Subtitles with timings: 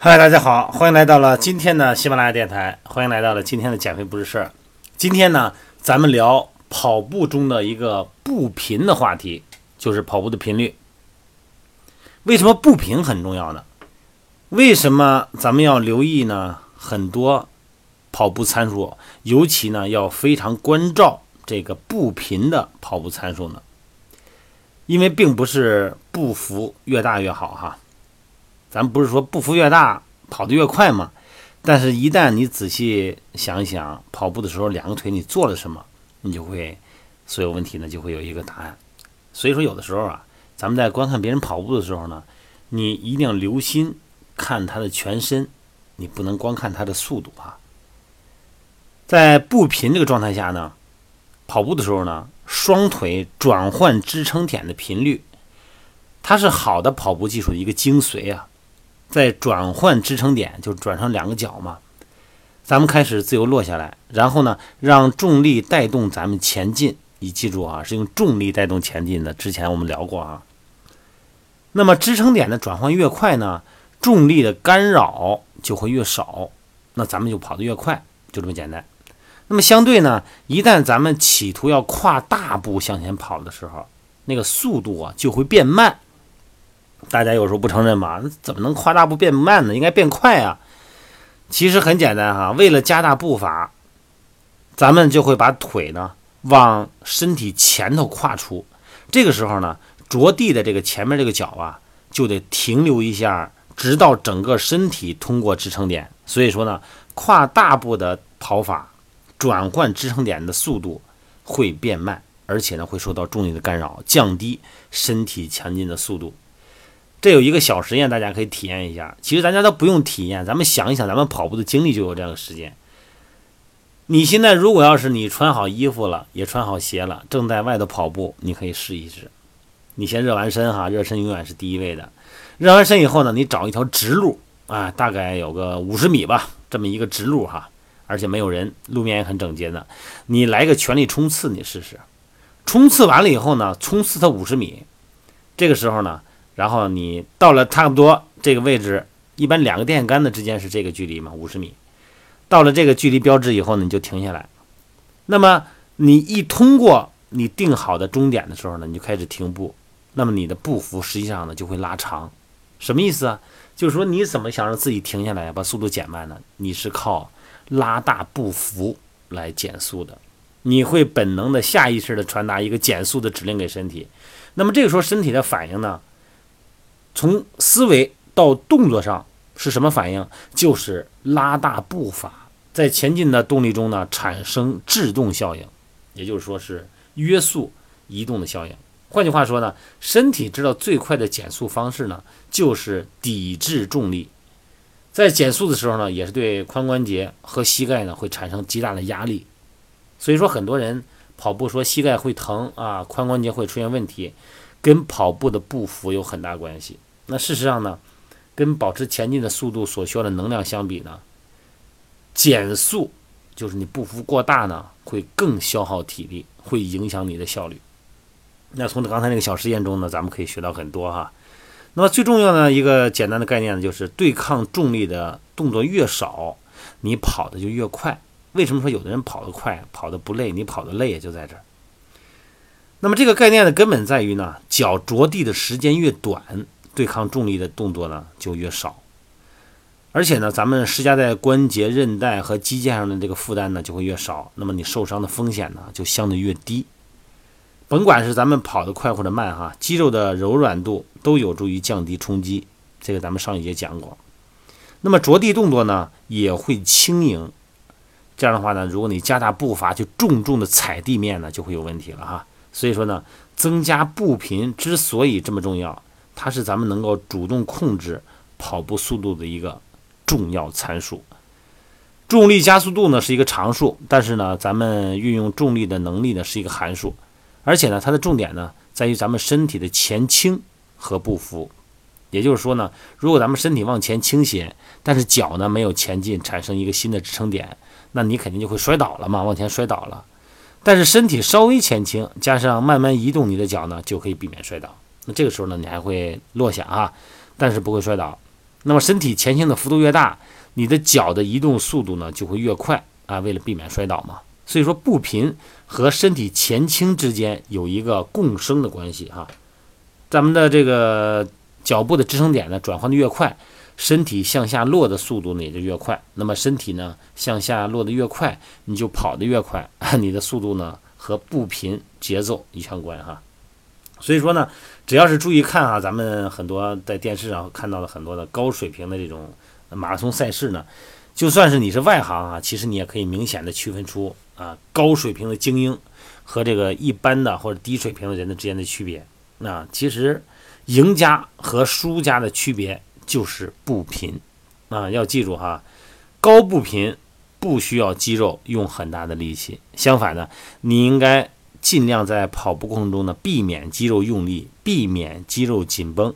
[0.00, 4.52] 嗨，大家好，欢迎来到了今天的喜马拉雅电台，欢迎来到了今天的减肥不是事儿。
[4.96, 9.42] 今天呢，咱们聊跑步中的一个步频的话题，
[9.76, 10.76] 就是跑步的频率。
[12.22, 13.64] 为什么步频很重要呢？
[14.50, 16.58] 为什么咱们要留意呢？
[16.76, 17.48] 很多
[18.12, 23.60] 跑步参数，尤其呢要非常关照这个步频的跑步参数呢？
[24.86, 27.78] 因为并不是步幅越大越好哈。
[28.70, 31.10] 咱不是说步幅越大跑得越快嘛？
[31.60, 35.84] 但是，一旦你仔细想一想，跑步的时候两个腿你做了什么，
[36.20, 36.78] 你就会
[37.26, 38.78] 所有问题呢就会有一个答案。
[39.32, 40.24] 所以说，有的时候啊，
[40.56, 42.22] 咱们在观看别人跑步的时候呢，
[42.70, 43.98] 你一定要留心
[44.36, 45.48] 看他的全身，
[45.96, 47.58] 你不能光看他的速度啊。
[49.06, 50.72] 在步频这个状态下呢，
[51.46, 55.22] 跑步的时候呢，双腿转换支撑点的频率，
[56.22, 58.47] 它是好的跑步技术的一个精髓啊。
[59.08, 61.78] 在转换支撑点，就转上两个脚嘛。
[62.62, 66.96] 咱们开始自由落下来，然后呢，让重力带动咱们前进。
[67.20, 69.32] 你记住啊，是用重力带动前进的。
[69.32, 70.42] 之前我们聊过啊。
[71.72, 73.62] 那么支撑点的转换越快呢，
[74.00, 76.50] 重力的干扰就会越少，
[76.94, 78.84] 那咱们就跑得越快，就这么简单。
[79.48, 83.86] 那么相对呢，一旦咱们企图要跨大步向前跑的时候，
[84.26, 85.98] 那个速度啊就会变慢。
[87.10, 88.20] 大家有时候不承认嘛？
[88.42, 89.74] 怎么能跨大步变慢呢？
[89.74, 90.58] 应该变快啊！
[91.48, 93.70] 其实很简单哈，为了加大步伐，
[94.76, 98.66] 咱们就会把腿呢往身体前头跨出。
[99.10, 106.10] 这个时候呢，着地的这个前面这个脚啊，就得停留一下，直到整个身体通过支撑点。
[106.26, 106.82] 所以说呢，
[107.14, 108.90] 跨大步的跑法，
[109.38, 111.00] 转换支撑点的速度
[111.44, 114.60] 会变慢，而且呢会受到重力的干扰，降低
[114.90, 116.34] 身体前进的速度。
[117.20, 119.16] 这有一个小实验，大家可以体验一下。
[119.20, 122.72] 其实咱家都不用体验，咱们想一想，咱们跑步的经历就有这样的时间。
[124.06, 129.30] 你现在如果要是你穿好衣服了，也穿好鞋了，正在外头跑步，你可以试一试。
[129.96, 132.08] 你先热完身哈，热身永远是第一位的。
[132.56, 137.68] 热完身以后呢，你找一条直路啊，大概有个五十米吧，这么一个直路哈，
[138.06, 139.84] 而且没有人，路面也很整洁的。
[140.26, 141.98] 你来个全力冲刺，你试试。
[142.64, 144.84] 冲刺完了以后呢，冲刺它五十米，
[145.56, 146.22] 这个时候呢。
[146.58, 151.72] 然后你到了差不多这个位置，一般两个电线杆子之间是这个距离嘛，五十米。
[152.48, 154.48] 到了这个距离标志以后呢，你就停下来。
[155.26, 159.72] 那么你一通过你定好的终点的时候呢，你就开始停步。
[160.14, 162.28] 那么你的步幅实际上呢就会拉长。
[162.80, 163.40] 什么意思啊？
[163.76, 166.36] 就是说你怎么想让自己停下来，把速度减慢呢？
[166.56, 167.30] 你是靠
[167.68, 168.96] 拉大步幅
[169.28, 170.18] 来减速的。
[170.62, 174.08] 你会本能的、下意识的传达一个减速的指令给身体。
[174.54, 176.00] 那么这个时候身体的反应呢？
[177.18, 180.24] 从思维到动作上是什么反应？
[180.54, 185.66] 就是拉大步伐，在前进的动力中呢产生制动效应，
[186.14, 187.72] 也就是说是约束
[188.06, 188.72] 移动的效应。
[189.08, 194.28] 换句话说呢，身体知道最快的减速方式呢就是抵制重力，
[195.10, 199.44] 在减速的时候呢，也是对髋关节和膝盖呢会产生极大的压力。
[200.20, 201.02] 所以说，很多人
[201.36, 204.32] 跑步说膝盖会疼啊，髋关节会出现问题，
[204.80, 206.96] 跟跑步的步幅有很大关系。
[207.30, 207.98] 那事实上呢，
[208.54, 211.20] 跟保持前进的速度所需要的能量相比呢，
[212.34, 213.10] 减速
[213.54, 217.78] 就是你步幅过大呢，会更消耗体力，会影响你的效率。
[218.72, 221.30] 那从刚才那个小实验中呢，咱们可以学到很多哈。
[221.94, 226.56] 那么最重要的一个简单的概念呢，就是对抗重力的动作越少，
[227.02, 228.20] 你跑的就越快。
[228.52, 230.50] 为什么说有的人跑得快，跑得不累？
[230.50, 231.62] 你跑得累也就在这儿。
[233.00, 236.66] 那么这个概念的根本在于呢，脚着地的时间越短。
[236.98, 238.98] 对抗重力的动作呢就越少，
[240.10, 246.84] 而且呢，咱们施加在关节、韧带和肌腱上的这个负担呢就会越少，那么你受伤的风险呢就相对越低。
[247.86, 252.66] 甭管是咱们跑得快或者慢哈，肌肉的柔软度都有助于降低冲击，
[253.00, 254.18] 这个咱们上一节讲过。
[255.02, 257.52] 那么着地动作呢也会轻盈，
[258.36, 262.44] 这样的话呢，如果你加大步伐去重重的踩地面呢，就会有问题了哈。
[262.72, 263.22] 所以说呢，
[263.54, 266.02] 增加步频之所以这么重要。
[266.40, 268.22] 它是咱们能够主动控制
[268.58, 269.80] 跑步速度的一个
[270.24, 271.24] 重要参数。
[272.28, 277.16] 重力加速度呢是一个常数，但是呢，咱们运用重力的能力呢是一个函数。
[277.64, 280.62] 而且呢，它的重点呢在于咱们身体的前倾
[280.96, 281.68] 和步幅。
[282.30, 287.76] 也就是说呢，如果咱们身体往前倾斜，但是脚呢没有前进，产生一个新的支撑点，
[288.12, 290.24] 那你肯定就会摔倒了嘛，往前摔倒了。
[290.84, 294.94] 但是身体稍微前倾，加上慢慢移动你的脚呢，就可以避免摔倒。
[295.28, 297.12] 那这个时候呢，你还会落下啊，
[297.58, 298.38] 但是不会摔倒。
[298.84, 300.38] 那么身体前倾的幅度越大，
[300.72, 303.38] 你的脚的移动速度呢就会越快啊。
[303.40, 305.54] 为了避免摔倒嘛，所以说步频
[305.86, 309.46] 和身体前倾之间有一个共生的关系哈。
[310.30, 311.46] 咱们的这个
[311.84, 313.54] 脚步的支撑点呢转换的越快，
[313.98, 316.22] 身体向下落的速度呢也就越快。
[316.32, 323.42] 那么身体呢向下落的越快，你就跑得越快， 你的速度呢和步频节奏一相关哈。
[324.20, 324.68] 所以说呢，
[325.06, 329.52] 只要是注意看啊，咱们很多在电视上看到了很多的高水平的这种
[329.90, 330.84] 马拉松赛事呢，
[331.34, 335.98] 就算是你是外行啊，其实你也可以明显的区分出啊高水平的精英
[336.44, 339.24] 和这个一般的或者低水平的人的之间的区别。
[339.58, 340.42] 那其实
[340.86, 344.40] 赢家和输家的区别就是步频
[344.88, 345.82] 啊，要记住哈，
[346.40, 347.16] 高步频
[347.58, 350.48] 不需要肌肉用很大的力气，相反呢，
[350.80, 351.50] 你应该。
[351.80, 356.34] 尽量在跑步过程中呢，避免肌肉用力，避免肌肉紧绷。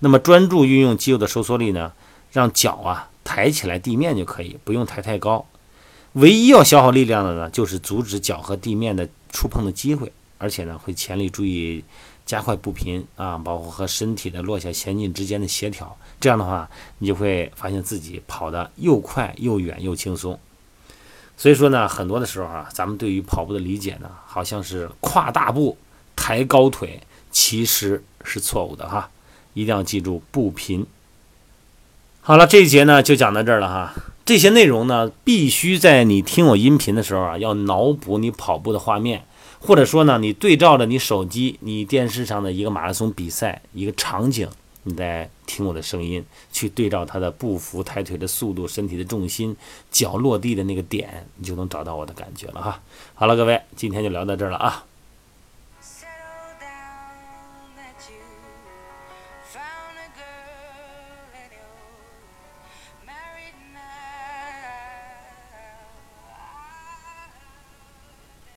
[0.00, 1.92] 那么专注运用肌肉的收缩力呢，
[2.30, 5.46] 让脚啊抬起来地面就可以，不用抬太高。
[6.12, 11.84] 唯一要消耗力量的呢，就是阻止脚和地面的触碰的机会，而且呢会全力注意
[12.24, 15.96] 加快步频啊，包括和身体的落下前进之间的协调。
[16.20, 16.68] 这样的话，
[16.98, 20.38] 你就会发现自己跑得又快又远又轻松。
[21.38, 25.78] 所以说呢，很多的时候啊，咱们对于跑步的理解呢，好像是跨大步、
[26.16, 27.00] 抬高腿，
[27.30, 29.08] 其实是错误的哈。
[29.54, 30.84] 一定要记住步频。
[32.20, 33.94] 好了，这一节呢就讲到这儿了哈。
[34.24, 39.24] 这些内容呢，必须在你听我音频的时候啊，要脑补你跑步的画面，
[39.60, 44.48] 或者说呢，你对照着你手机、你电视上的一个马拉松比赛一个场景。
[44.84, 49.56] 你在听我的声音，去对照他的步幅、抬腿的速度、身体的重心、
[49.90, 52.82] 脚落地的那个点，你就能找到我的感觉了哈。
[53.14, 54.84] 好了，各位，今天就聊到这儿了啊。